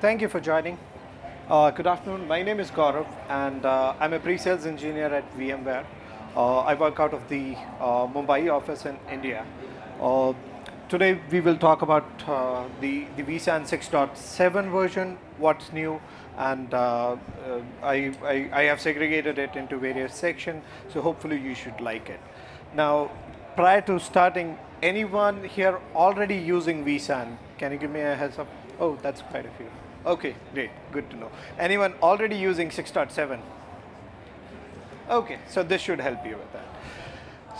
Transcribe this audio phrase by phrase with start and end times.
[0.00, 0.78] Thank you for joining.
[1.48, 2.28] Uh, good afternoon.
[2.28, 5.84] My name is Gaurav, and uh, I'm a pre-sales engineer at VMware.
[6.36, 9.44] Uh, I work out of the uh, Mumbai office in India.
[10.00, 10.34] Uh,
[10.88, 16.00] today we will talk about uh, the, the vSAN 6.7 version, what's new,
[16.36, 17.18] and I,
[17.82, 20.62] I, I have segregated it into various sections,
[20.92, 22.20] so hopefully you should like it.
[22.72, 23.10] Now,
[23.56, 27.36] prior to starting, anyone here already using vSAN?
[27.58, 28.46] Can you give me a heads up?
[28.78, 29.66] Oh, that's quite a few.
[30.08, 31.30] Okay, great, good to know.
[31.58, 33.38] Anyone already using 6.7?
[35.10, 36.64] Okay, so this should help you with that.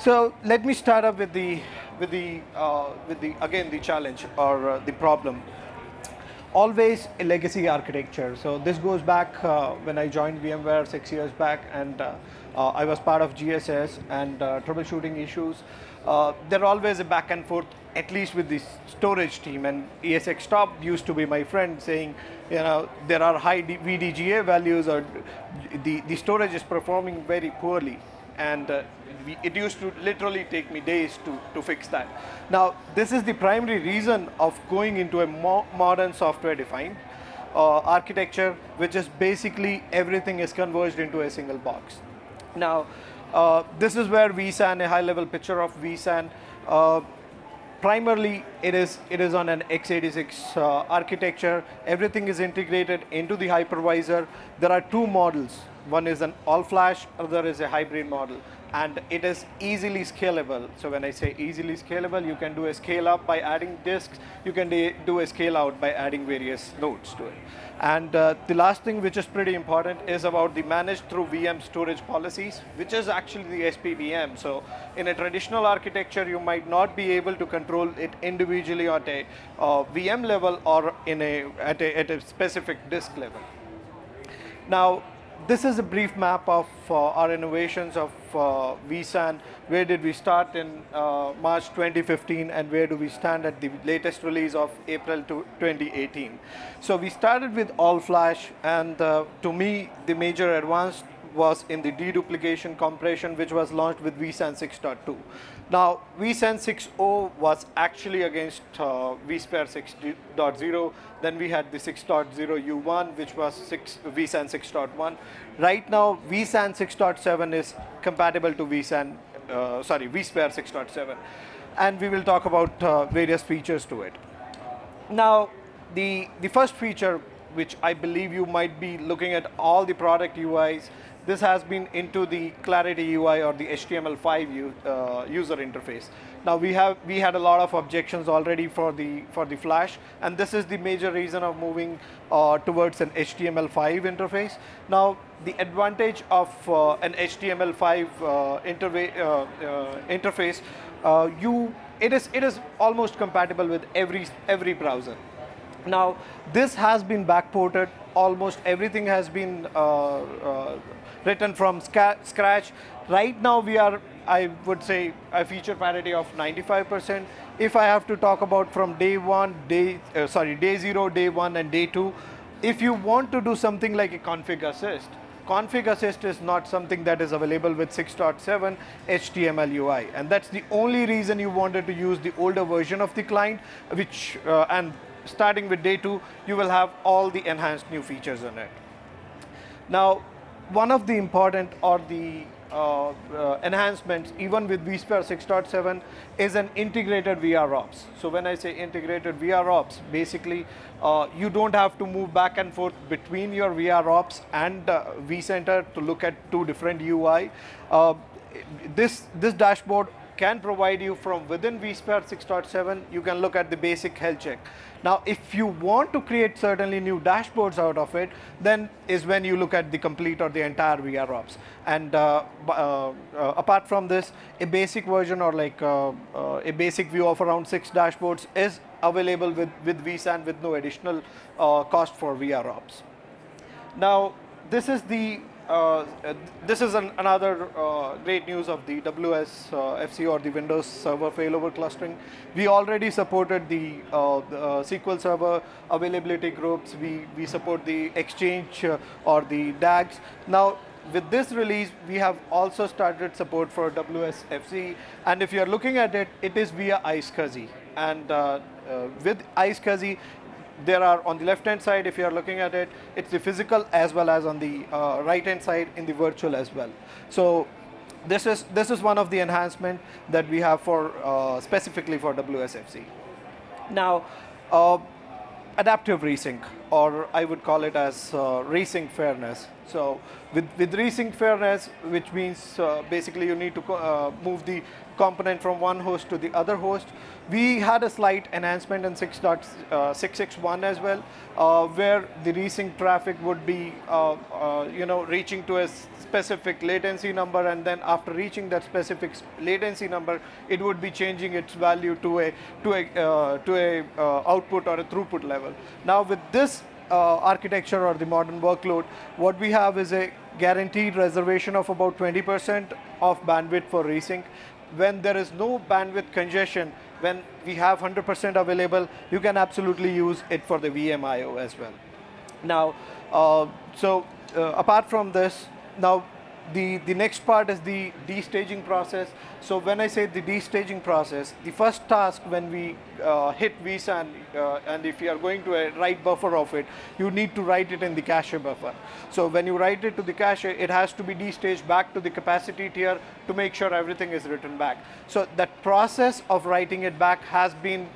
[0.01, 1.61] So let me start up with the,
[2.01, 5.43] with the, uh, with the again the challenge or uh, the problem.
[6.55, 8.35] Always a legacy architecture.
[8.35, 12.15] So this goes back uh, when I joined VMware six years back, and uh,
[12.57, 15.57] uh, I was part of GSS and uh, troubleshooting issues.
[16.07, 19.67] Uh, there always a back and forth, at least with the storage team.
[19.67, 22.15] And ESX Top used to be my friend, saying,
[22.51, 25.05] you know, there are high VDGA values, or
[25.85, 27.99] the the storage is performing very poorly
[28.39, 28.83] and uh,
[29.43, 32.09] it used to literally take me days to, to fix that.
[32.51, 36.97] Now, this is the primary reason of going into a mo- modern software defined
[37.55, 41.97] uh, architecture, which is basically everything is converged into a single box.
[42.55, 42.87] Now,
[43.35, 46.31] uh, this is where vSAN, a high level picture of vSAN.
[46.67, 47.01] Uh,
[47.81, 51.65] primarily it is it is on an x86 uh, architecture.
[51.87, 54.27] Everything is integrated into the hypervisor.
[54.59, 55.59] There are two models.
[55.89, 58.41] One is an all flash other is a hybrid model
[58.73, 60.69] and it is easily scalable.
[60.77, 64.19] So when i say easily scalable you can do a scale up by adding disks.
[64.45, 64.69] You can
[65.07, 67.35] do a scale out by adding various nodes to it.
[67.81, 71.63] And uh, the last thing which is pretty important is about the managed through vm
[71.63, 74.63] storage policies which is actually the SPBM so
[74.97, 79.27] in a traditional architecture you might not be able to control it individually at a
[79.59, 83.41] uh, vm level or in a at, a at a specific disk level.
[84.69, 85.03] Now,
[85.47, 89.39] this is a brief map of uh, our innovations of uh, vSAN.
[89.69, 93.71] Where did we start in uh, March 2015 and where do we stand at the
[93.85, 96.39] latest release of April 2018?
[96.81, 101.05] So we started with all flash and uh, to me the major advance
[101.35, 105.17] was in the deduplication compression which was launched with vSAN 6.2.
[105.71, 109.67] Now vSAN 6.0 was actually against uh, vSphere
[110.37, 110.93] 6.0.
[111.21, 115.17] Then we had the 6.0 U1 which was 6, vSAN 6.1.
[115.59, 119.17] Right now vSAN 6.7 is compatible to vSAN,
[119.51, 121.17] uh, sorry vSphere 6.7
[121.79, 124.15] and we will talk about uh, various features to it.
[125.11, 125.51] Now,
[125.95, 127.21] the, the first feature,
[127.55, 130.91] which I believe you might be looking at all the product UIs,
[131.29, 136.07] this has been into the Clarity UI or the HTML5 u, uh, user interface.
[136.47, 139.99] Now we have we had a lot of objections already for the for the Flash,
[140.23, 141.99] and this is the major reason of moving
[142.33, 144.57] uh, towards an HTML5 interface.
[144.89, 150.63] Now the advantage of uh, an HTML5 uh, uh, uh, interface,
[151.43, 155.19] you it is it is almost compatible with every every browser.
[155.89, 156.17] Now,
[156.53, 157.89] this has been backported.
[158.15, 160.79] Almost everything has been uh, uh,
[161.25, 162.73] written from scratch.
[163.09, 167.25] Right now, we are, I would say, a feature parity of 95%.
[167.59, 171.29] If I have to talk about from day one, day uh, sorry, day zero, day
[171.29, 172.13] one, and day two,
[172.63, 175.09] if you want to do something like a config assist,
[175.47, 178.77] config assist is not something that is available with 6.7
[179.09, 183.15] HTML UI, and that's the only reason you wanted to use the older version of
[183.15, 183.61] the client,
[183.93, 184.93] which uh, and
[185.29, 188.71] starting with day two, you will have all the enhanced new features in it.
[189.89, 190.23] Now,
[190.71, 196.03] one of the important or the uh, uh, enhancements, even with vSphere 6.7,
[196.37, 198.03] is an integrated VROps.
[198.21, 200.67] So when I say integrated VROps, basically
[201.03, 205.91] uh, you don't have to move back and forth between your VROps and uh, vCenter
[205.95, 207.51] to look at two different UI.
[207.91, 208.15] Uh,
[208.95, 213.77] this this dashboard can provide you from within vSphere 6.7, you can look at the
[213.77, 214.59] basic health check.
[215.05, 218.31] Now, if you want to create certainly new dashboards out of it,
[218.61, 221.57] then is when you look at the complete or the entire VROps.
[221.87, 223.13] And uh, uh, uh,
[223.57, 227.67] apart from this, a basic version or like uh, uh, a basic view of around
[227.67, 231.23] six dashboards is available with, with vSAN with no additional
[231.59, 233.03] cost for VROps.
[233.97, 234.35] Now,
[234.71, 235.41] this is the
[236.67, 239.77] this is an, another uh, great news of the WS uh,
[240.07, 242.19] FC or the Windows Server failover clustering.
[242.55, 246.95] We already supported the, uh, the uh, SQL Server availability groups.
[246.95, 250.21] We we support the Exchange uh, or the DAGs.
[250.47, 250.79] Now
[251.13, 254.95] with this release, we have also started support for WSFC.
[255.27, 257.69] And if you're looking at it, it is via iSCSI.
[257.97, 260.19] And uh, uh, with iSCSI,
[260.85, 263.39] there are on the left hand side, if you are looking at it, it's the
[263.39, 266.91] physical as well as on the uh, right hand side in the virtual as well.
[267.31, 267.67] So
[268.27, 272.35] this is this is one of the enhancement that we have for uh, specifically for
[272.35, 273.05] WSFC.
[273.91, 274.25] Now,
[274.71, 274.99] uh,
[275.77, 279.67] adaptive resync, or I would call it as uh, resync fairness.
[279.87, 280.21] So
[280.55, 284.83] with, with resync fairness, which means uh, basically you need to uh, move the
[285.17, 287.09] component from one host to the other host.
[287.51, 291.25] We had a slight enhancement in 6.661 uh, as well,
[291.57, 294.37] uh, where the resync traffic would be, uh,
[294.93, 300.09] you know, reaching to a specific latency number, and then after reaching that specific latency
[300.09, 302.53] number, it would be changing its value to a
[302.85, 304.05] to a to a
[304.47, 305.75] output or a throughput level.
[306.05, 306.78] Now with this
[307.17, 309.05] architecture or the modern workload,
[309.37, 314.45] what we have is a guaranteed reservation of about 20% of bandwidth for resync
[314.97, 320.43] when there is no bandwidth congestion, when we have 100% available, you can absolutely use
[320.51, 321.93] it for the VMIO as well.
[322.63, 322.95] Now,
[323.33, 324.27] uh, so
[324.57, 325.67] uh, apart from this,
[325.99, 326.25] now
[326.73, 329.29] the, the next part is the destaging process.
[329.61, 334.29] So when I say the destaging process, the first task when we uh, hit vSAN,
[334.55, 336.87] uh, and if you are going to write buffer of it,
[337.19, 338.95] you need to write it in the cache buffer.
[339.31, 342.21] So when you write it to the cache, it has to be destaged back to
[342.21, 344.99] the capacity tier to make sure everything is written back.
[345.27, 348.09] So that process of writing it back has been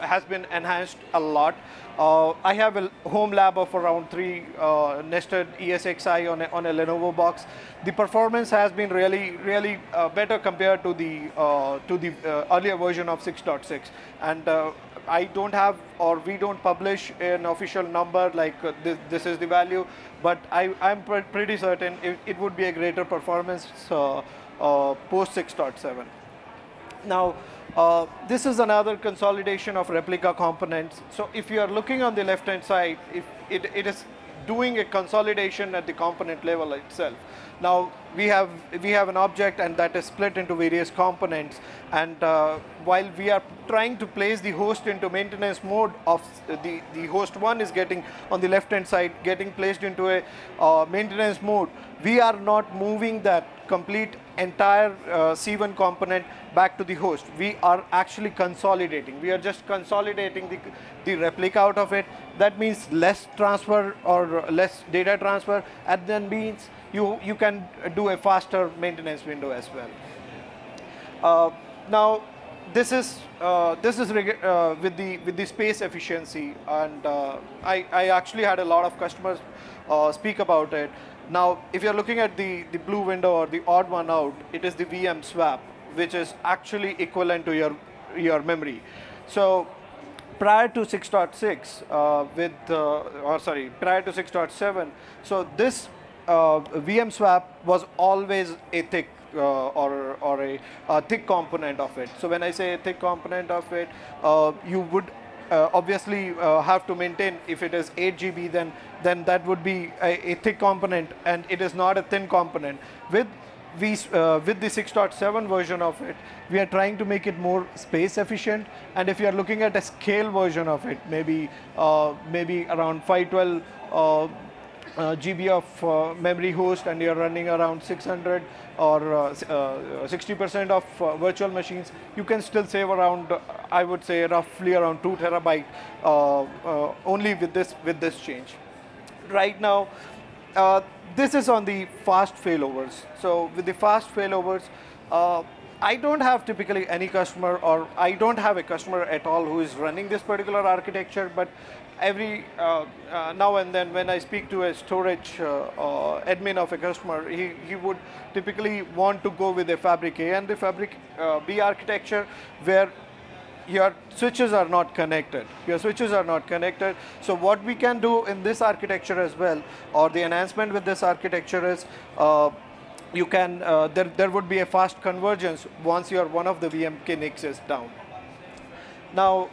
[0.00, 1.54] has been enhanced a lot.
[1.98, 6.64] Uh, I have a home lab of around three uh, nested ESXi on a, on
[6.64, 7.44] a Lenovo box.
[7.84, 12.46] The performance has been really, really uh, better compared to the uh, to the uh,
[12.50, 13.90] earlier version of 6.6.
[14.22, 14.48] And
[15.06, 19.46] I don't have, or we don't publish an official number like this, this is the
[19.46, 19.84] value,
[20.22, 26.06] but I, I'm pr pretty certain it, it, would be a greater performance post 6.7.
[27.04, 27.34] Now,
[27.76, 31.00] uh, this is another consolidation of replica components.
[31.10, 34.04] So if you are looking on the left-hand side, if it, it is
[34.46, 37.14] doing a consolidation at the component level itself.
[37.60, 38.50] Now we have
[38.82, 41.60] we have an object and that is split into various components.
[41.92, 46.80] And uh, while we are trying to place the host into maintenance mode of the
[46.92, 50.22] the host one is getting on the left hand side getting placed into a
[50.58, 51.70] uh, maintenance mode,
[52.02, 56.24] we are not moving that complete entire uh, C1 component
[56.54, 57.24] back to the host.
[57.38, 59.20] We are actually consolidating.
[59.20, 60.58] We are just consolidating the,
[61.04, 62.06] the replica out of it.
[62.38, 68.08] That means less transfer or less data transfer and then means you, you can do
[68.10, 69.90] a faster maintenance window as well.
[71.22, 71.50] Uh,
[71.90, 72.22] now,
[72.74, 77.86] this is uh, this is uh, with the with the space efficiency, and uh, I
[77.92, 79.38] I actually had a lot of customers
[79.88, 80.90] uh, speak about it.
[81.30, 84.64] Now, if you're looking at the the blue window or the odd one out, it
[84.64, 85.60] is the VM swap,
[85.94, 87.76] which is actually equivalent to your
[88.16, 88.82] your memory.
[89.26, 89.66] So
[90.38, 94.90] prior to 6.6 uh, with uh, or sorry prior to 6.7
[95.22, 95.88] so this
[96.26, 102.10] VM swap was always a thick or, or a, a, thick component of it.
[102.20, 103.88] So when I say a thick component of it,
[104.22, 105.10] uh, you would
[105.50, 109.62] uh, obviously uh, have to maintain if it is 8 GB then then that would
[109.62, 112.80] be a, a thick component and it is not a thin component.
[113.10, 113.26] With
[113.80, 116.16] we, uh, with the 6.7 version of it,
[116.50, 118.66] we are trying to make it more space efficient.
[118.94, 123.02] And if you are looking at a scale version of it, maybe uh, maybe around
[123.04, 124.30] 512
[124.96, 128.42] uh, uh, GB of uh, memory host and you're running around 600
[128.78, 133.32] or 60% uh, of virtual machines, you can still save around,
[133.70, 135.64] I would say, roughly around 2 terabyte
[137.04, 138.54] only with this, with this change.
[139.30, 139.88] Right now,
[141.16, 143.04] this is on the fast failovers.
[143.20, 144.62] So with the fast failovers,
[145.10, 145.42] uh,
[145.82, 149.60] I don't have typically any customer or I don't have a customer at all who
[149.60, 151.48] is running this particular architecture, but
[152.00, 156.56] every uh, uh, now and then when I speak to a storage uh, uh, admin
[156.56, 157.96] of a customer, he, he would
[158.34, 162.26] typically want to go with a Fabric A and the Fabric uh, B architecture
[162.64, 162.90] where
[163.68, 165.46] your switches are not connected.
[165.68, 166.96] Your switches are not connected.
[167.20, 171.04] So what we can do in this architecture as well, or the enhancement with this
[171.04, 171.86] architecture is,
[172.18, 172.50] uh,
[173.14, 173.60] you can,
[173.94, 177.60] there, there would be a fast convergence once your one of the VMK NICs is
[177.68, 177.88] down.
[179.14, 179.48] Now,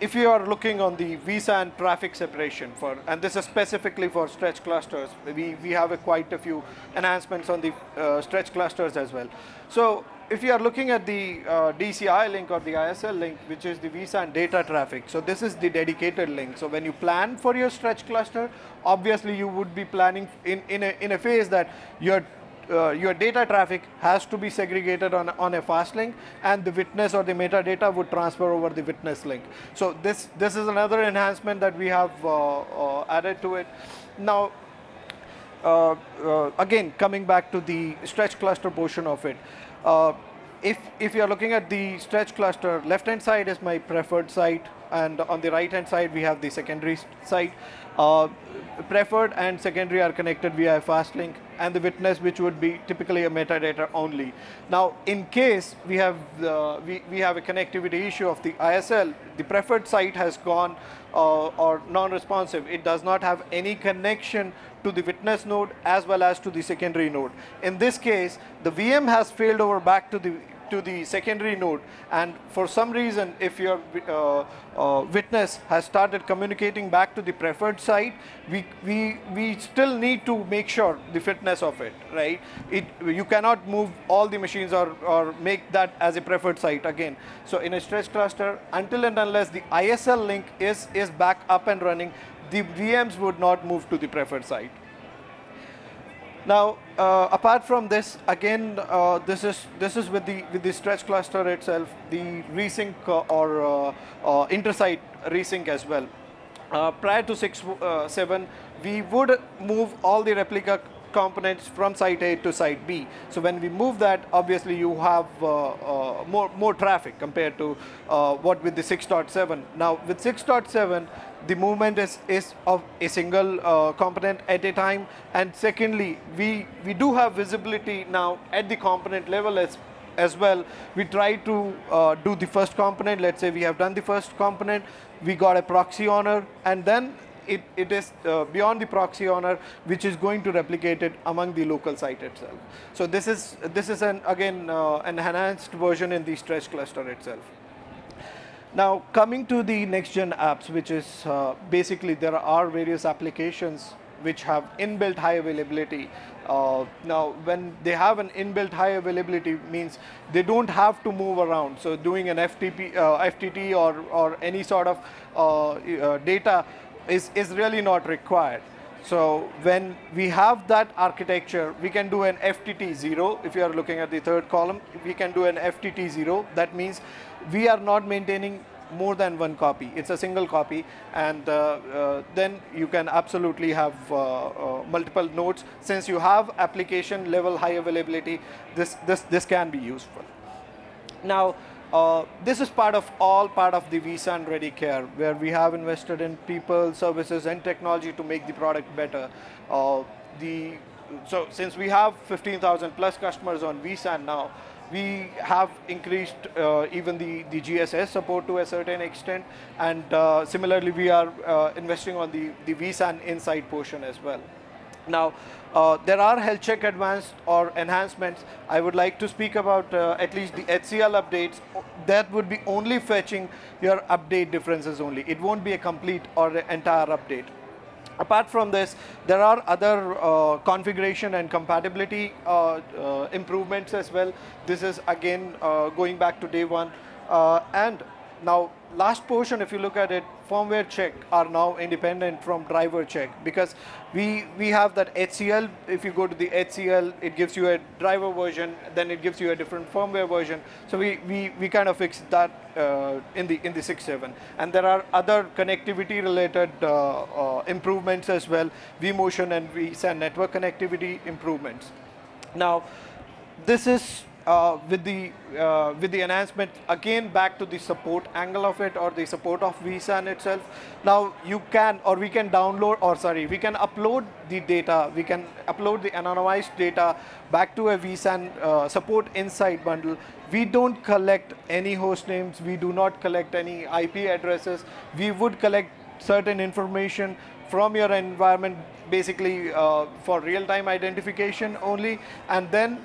[0.00, 4.28] if you are looking on the vSAN traffic separation for, and this is specifically for
[4.28, 6.62] stretch clusters, we, we have a quite a few
[6.96, 9.28] enhancements on the uh, stretch clusters as well.
[9.68, 13.66] So if you are looking at the uh, DCI link or the ISL link, which
[13.66, 16.56] is the vSAN data traffic, so this is the dedicated link.
[16.56, 18.50] So when you plan for your stretch cluster,
[18.84, 21.68] obviously you would be planning in, in, a, in a phase that
[22.00, 22.24] you're
[22.68, 26.72] uh, your data traffic has to be segregated on, on a fast link and the
[26.72, 29.42] witness or the metadata would transfer over the witness link.
[29.74, 33.66] So this, this is another enhancement that we have uh, uh, added to it.
[34.18, 34.52] Now,
[35.64, 39.36] uh, uh, again, coming back to the stretch cluster portion of it,
[39.84, 40.12] uh,
[40.62, 45.20] if, if you're looking at the stretch cluster, left-hand side is my preferred site, and
[45.22, 47.52] on the right-hand side, we have the secondary site.
[48.00, 48.28] Uh,
[48.88, 52.80] preferred and secondary are connected via a fast link, and the witness, which would be
[52.86, 54.32] typically a metadata only.
[54.70, 59.12] Now, in case we have the, we, we have a connectivity issue of the ISL,
[59.36, 60.76] the preferred site has gone
[61.12, 62.66] uh, or non-responsive.
[62.68, 66.62] It does not have any connection to the witness node as well as to the
[66.62, 67.32] secondary node.
[67.62, 70.32] In this case, the VM has failed over back to the
[70.70, 71.80] to the secondary node.
[72.10, 74.44] And for some reason if your uh,
[74.76, 78.14] uh, witness has started communicating back to the preferred site
[78.50, 82.40] we, we, we still need to make sure the fitness of it right?
[82.70, 86.86] It you cannot move all the machines or, or make that as a preferred site
[86.86, 87.16] again.
[87.44, 91.66] So in a stretch cluster until and unless the ISL link is is back up
[91.66, 92.12] and running
[92.50, 94.70] the VMs would not move to the preferred site.
[96.46, 100.72] Now, uh, apart from this, again, uh, this is this is with the with the
[100.72, 103.94] stretch cluster itself, the resync uh, or uh,
[104.24, 106.08] uh, intersite resync as well.
[106.72, 107.62] Uh, prior to six
[108.06, 108.48] seven,
[108.82, 110.80] we would move all the replica
[111.12, 113.06] components from site A to site B.
[113.28, 117.74] So when we move that, obviously you have more, more traffic compared to
[118.42, 119.64] what with the 6.7.
[119.74, 121.08] Now with 6.7,
[121.46, 125.06] the movement is, is of a single uh, component at a time.
[125.34, 129.78] And secondly, we, we do have visibility now at the component level as,
[130.16, 130.64] as well.
[130.96, 133.20] We try to uh, do the first component.
[133.20, 134.84] Let's say we have done the first component,
[135.24, 137.14] we got a proxy owner, and then
[137.46, 141.54] it, it is uh, beyond the proxy owner, which is going to replicate it among
[141.54, 142.54] the local site itself.
[142.94, 147.08] So this is, this is an, again, uh, an enhanced version in the stretch cluster
[147.08, 147.40] itself.
[148.72, 154.44] Now, coming to the next-gen apps, which is uh, basically there are various applications which
[154.44, 156.08] have inbuilt high availability.
[156.46, 159.98] Uh, now, when they have an inbuilt high availability means
[160.32, 161.80] they don't have to move around.
[161.80, 164.98] So doing an FTP, uh, FTT or, or any sort of
[165.34, 166.64] uh, uh, data
[167.08, 168.62] is, is really not required.
[169.04, 173.40] So when we have that architecture, we can do an FTT zero.
[173.44, 176.46] If you are looking at the third column, we can do an FTT zero.
[176.54, 177.00] That means
[177.52, 179.90] we are not maintaining more than one copy.
[179.94, 185.28] It's a single copy, and uh, uh, then you can absolutely have uh, uh multiple
[185.28, 185.64] nodes.
[185.80, 188.40] Since you have application level high availability,
[188.74, 190.24] this this this can be useful.
[191.22, 191.54] Now,
[191.92, 196.20] uh, this is part of all part of the vSAN ReadyCare, where we have invested
[196.20, 199.30] in people, services, and technology to make the product better.
[199.70, 200.02] Uh,
[200.38, 200.74] the
[201.26, 204.50] so since we have 15,000 plus customers on vSAN now,
[204.92, 209.44] we have increased uh, even the, the GSS support to a certain extent,
[209.78, 214.40] and uh, similarly we are uh, investing on the, the vSAN Insight portion as well.
[215.08, 215.32] Now,
[215.74, 218.44] uh, there are health check advanced or enhancements.
[218.68, 221.60] I would like to speak about uh, at least the HCL updates.
[222.06, 223.48] That would be only fetching
[223.80, 225.24] your update differences only.
[225.26, 227.46] It won't be a complete or entire update.
[228.18, 234.32] Apart from this, there are other uh, configuration and compatibility uh, uh, improvements as well.
[234.66, 236.92] This is again uh, going back to day one.
[237.72, 238.02] and
[238.42, 243.04] now last portion, if you look at it, firmware check are now independent from driver
[243.04, 243.74] check because
[244.14, 245.68] we we have that HCL.
[245.88, 249.40] If you go to the HCL, it gives you a driver version, then it gives
[249.40, 250.60] you a different firmware version.
[250.88, 254.32] So we we, we kind of fixed that uh, in the in the 6.7.
[254.58, 258.70] And there are other connectivity related uh, uh, improvements as well,
[259.00, 261.92] vMotion and vSAN network connectivity improvements.
[262.54, 262.82] Now,
[263.66, 268.64] this is uh, with the uh, with the enhancement again back to the support angle
[268.64, 270.60] of it or the support of vSAN itself.
[271.04, 275.12] Now you can or we can download or sorry we can upload the data.
[275.14, 277.16] We can upload the anonymized data
[277.52, 280.16] back to a vSAN uh, support insight bundle.
[280.50, 282.60] We don't collect any host names.
[282.60, 284.84] We do not collect any IP addresses.
[285.16, 287.36] We would collect certain information
[287.68, 288.76] from your environment
[289.10, 292.18] basically uh, for real-time identification only
[292.48, 292.98] and then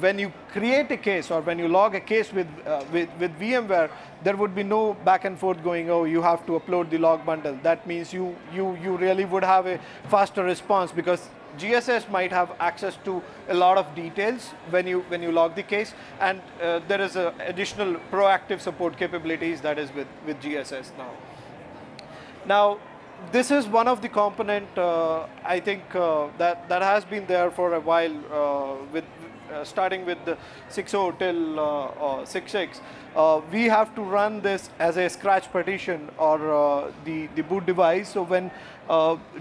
[0.00, 3.38] when you create a case or when you log a case with, uh, with, with
[3.38, 3.90] VMware,
[4.22, 7.24] there would be no back and forth going, oh, you have to upload the log
[7.26, 7.58] bundle.
[7.62, 12.52] That means you, you, you really would have a faster response because GSS might have
[12.60, 16.80] access to a lot of details when you, when you log the case, and uh,
[16.88, 21.10] there is a additional proactive support capabilities that is with, with GSS now.
[22.46, 22.78] Now,
[23.30, 27.50] this is one of the component uh, I think uh, that that has been there
[27.50, 29.04] for a while uh, with
[29.64, 30.36] starting with the
[30.70, 32.80] 6.0 till uh, 6.6.
[33.14, 38.08] Uh, we have to run this as a scratch partition or the the boot device.
[38.08, 38.50] So when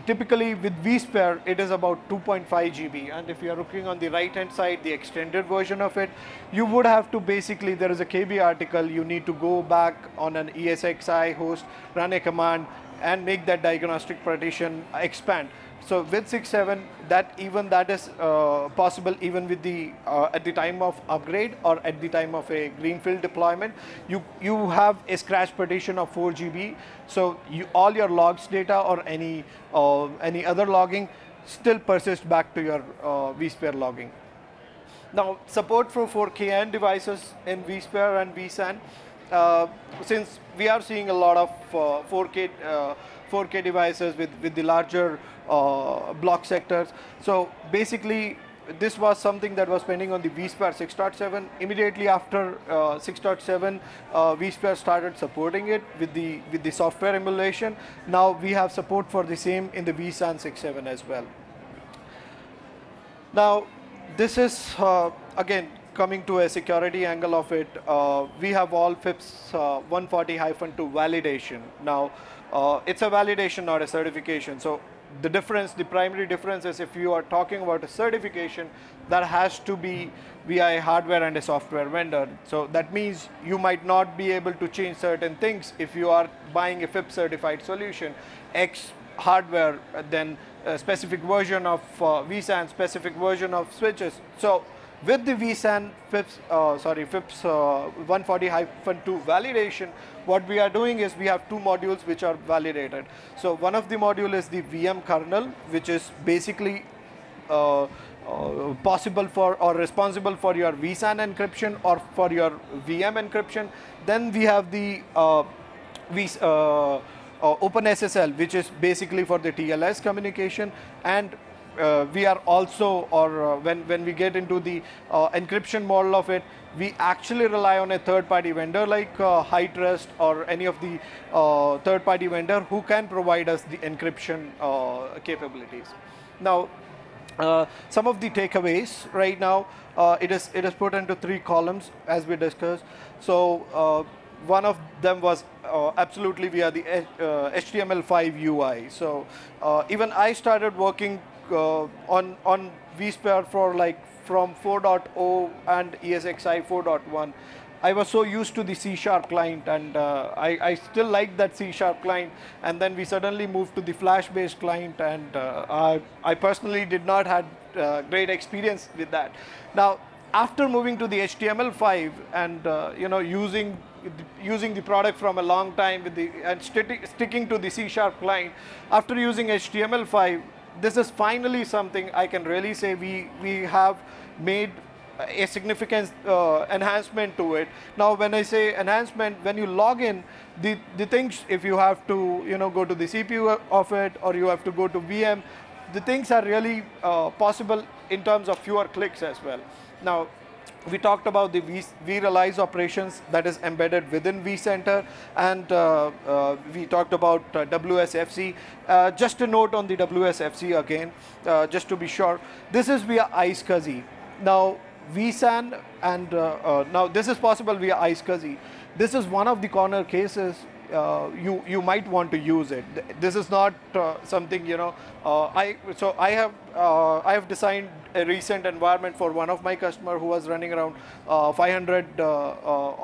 [0.06, 4.10] typically with vSphere it is about 2.5 GB, and if you are looking on the
[4.10, 6.10] right hand side, the extended version of it,
[6.52, 8.86] you would have to basically there is a KB article.
[9.00, 11.66] You need to go back on an ESXi host,
[11.96, 12.68] run a command,
[13.02, 15.50] and make that diagnostic partition expand.
[15.86, 20.52] So with 6.7, that even that is uh, possible even with the uh, at the
[20.52, 23.74] time of upgrade or at the time of a greenfield deployment.
[24.08, 26.76] You you have a scratch partition of 4 GB,
[27.08, 31.10] so you, all your logs data or any uh, any other logging
[31.46, 34.12] still persists back to your uh, vSphere logging.
[35.14, 38.78] Now support for 4KN devices in vSphere and vSAN.
[39.32, 39.68] Uh,
[40.06, 41.50] since we are seeing a lot of
[42.10, 42.96] 4K uh,
[43.32, 45.20] 4K uh, devices with, with the larger
[45.50, 46.90] uh, block sectors.
[47.22, 48.38] So basically,
[48.80, 51.48] this was something that was pending on the vSphere 6.7.
[51.60, 53.80] Immediately after uh, 6.7,
[54.14, 57.76] uh, vSphere started supporting it with the with the software emulation.
[58.08, 61.26] Now we have support for the same in the vSAN 6.7 as well.
[63.34, 63.66] Now,
[64.18, 67.68] this is uh, again coming to a security angle of it.
[67.88, 71.62] Uh, we have all FIPS 140-2 validation.
[71.84, 72.12] Now,
[72.54, 74.60] uh, it's a validation, not a certification.
[74.60, 74.80] So
[75.22, 78.70] the difference, the primary difference is if you are talking about a certification,
[79.10, 80.12] that has to be
[80.48, 82.28] via a hardware and a software vendor.
[82.46, 86.30] So that means you might not be able to change certain things if you are
[86.54, 88.16] buying a FIPS certified solution.
[88.54, 89.80] X hardware,
[90.10, 94.14] then a specific version of uh, and specific version of switches.
[94.38, 94.64] So
[95.06, 99.90] with the vSAN FIPS, uh, sorry, FIPS uh, 140-2 validation,
[100.26, 103.06] what we are doing is we have two modules which are validated.
[103.38, 106.84] So one of the module is the VMkernel, which is basically
[107.50, 112.52] uh, uh, possible for or responsible for your vSAN encryption or for your
[112.88, 113.68] VM encryption.
[114.06, 115.44] Then we have the uh,
[116.12, 117.02] v, uh, uh,
[117.42, 120.72] OpenSSL, which is basically for the TLS communication,
[121.04, 121.36] and
[121.80, 126.16] uh, we are also, or uh, when, when we get into the uh, encryption model
[126.16, 126.44] of it,
[126.78, 131.00] we actually rely on a third-party vendor like uh, HyTrust or any of the
[131.34, 135.88] uh, third-party vendor who can provide us the encryption uh, capabilities.
[136.40, 136.70] Now,
[137.90, 139.66] some of the takeaways right now,
[140.22, 142.84] it is it is put into three columns as we discussed.
[143.20, 144.06] So
[144.46, 148.90] one of them was uh, absolutely via the uh, HTML5 UI.
[148.90, 149.28] So
[149.62, 156.66] uh, even I started working uh, on on vSphere for like from 4.0 and ESXi
[156.68, 157.34] 4.1.
[157.84, 161.36] I was so used to the C Sharp client and uh, I, I, still like
[161.38, 165.36] that C Sharp client and then we suddenly moved to the Flash based client and
[165.36, 169.34] uh, I, I personally did not had uh, great experience with that.
[169.74, 170.00] Now
[170.34, 173.78] after moving to the HTML5 and uh, you know using
[174.42, 178.20] using the product from a long time with the and sticking to the C Sharp
[178.20, 178.54] client
[178.92, 180.42] after using HTML5
[180.80, 183.98] this is finally something I can really say we, we have
[184.40, 184.72] made
[185.20, 187.68] a significant uh, enhancement to it.
[187.98, 190.24] Now, when I say enhancement, when you log in,
[190.62, 194.14] the, the things, if you have to, you know, go to the CPU of it
[194.22, 195.44] or you have to go to VM,
[195.94, 199.60] the things are really uh, possible in terms of fewer clicks as well.
[200.04, 200.28] Now,
[200.90, 206.58] we talked about the v, vRealize operations that is embedded within vCenter, and uh, uh,
[206.74, 208.56] we talked about uh, WSFC.
[208.88, 211.12] Uh, just a note on the WSFC again,
[211.46, 212.40] uh, just to be sure.
[212.72, 214.04] This is via iSCSI.
[214.42, 214.78] Now,
[215.14, 218.58] vSAN and uh, now this is possible via iSCSI.
[218.98, 220.56] This is one of the corner cases
[220.92, 222.86] uh, you you might want to use it.
[223.22, 224.94] This is not uh, something you know.
[225.26, 229.64] Uh, I so I have uh, I have designed a recent environment for one of
[229.64, 230.96] my customer who was running around
[231.28, 232.56] uh, 500 uh,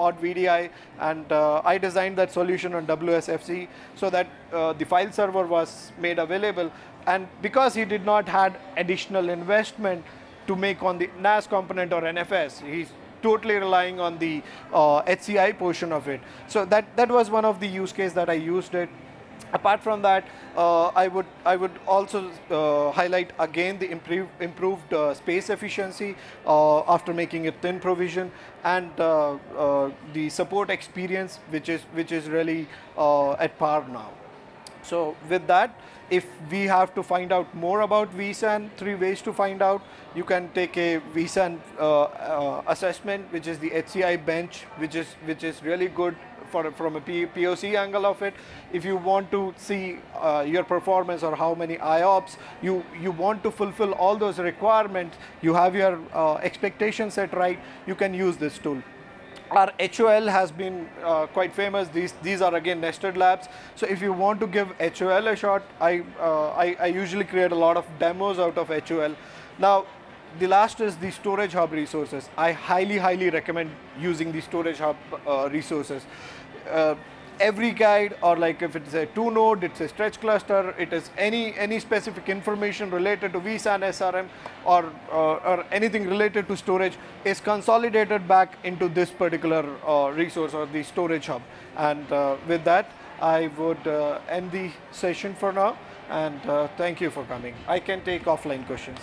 [0.06, 0.70] odd VDI,
[1.00, 6.72] and I designed that solution on WSFC so that the file server was made available.
[7.06, 10.04] And because he did not had additional investment
[10.48, 14.42] to make on the NAS component or NFS, he's totally relying on the
[14.74, 16.22] uh, HCI portion of it.
[16.48, 18.90] So that, that was one of the use case that I used it.
[19.54, 20.26] Apart from that,
[20.58, 26.18] uh, I would I would also uh, highlight again the improve, improved uh, space efficiency
[26.46, 28.30] uh, after making it thin provision
[28.66, 32.68] and uh, uh, the support experience, which is which is really
[33.40, 34.12] at par now.
[34.88, 39.34] So with that, if we have to find out more about vSAN, three ways to
[39.34, 39.82] find out.
[40.16, 45.44] You can take a vSAN uh, uh, assessment, which is the HCIBench, which is which
[45.44, 46.16] is really good
[46.50, 48.34] for from a POC angle of it.
[48.72, 53.44] If you want to see uh, your performance or how many IOPS, you you want
[53.44, 55.18] to fulfill all those requirements.
[55.42, 57.60] You have your uh, expectation set right.
[57.86, 58.82] You can use this tool.
[59.52, 61.88] Our HOL has been uh, quite famous.
[61.90, 63.48] These these are again nested labs.
[63.76, 67.52] So if you want to give HOL a shot, I, uh, I I usually create
[67.52, 69.16] a lot of demos out of HOL.
[69.58, 69.86] Now
[70.40, 72.30] the last is the storage hub resources.
[72.38, 76.04] I highly, highly recommend using the storage hub uh, resources.
[77.40, 81.12] Every guide or like if it's a two node, it's a stretch cluster, it is
[81.18, 84.28] any any specific information related to vSAN SRM
[84.66, 90.54] or, uh, or anything related to storage is consolidated back into this particular uh, resource
[90.54, 91.44] or the storage hub.
[91.76, 95.78] And uh, with that, I would uh, end the session for now
[96.10, 97.54] and uh, thank you for coming.
[97.68, 99.00] I can take offline questions.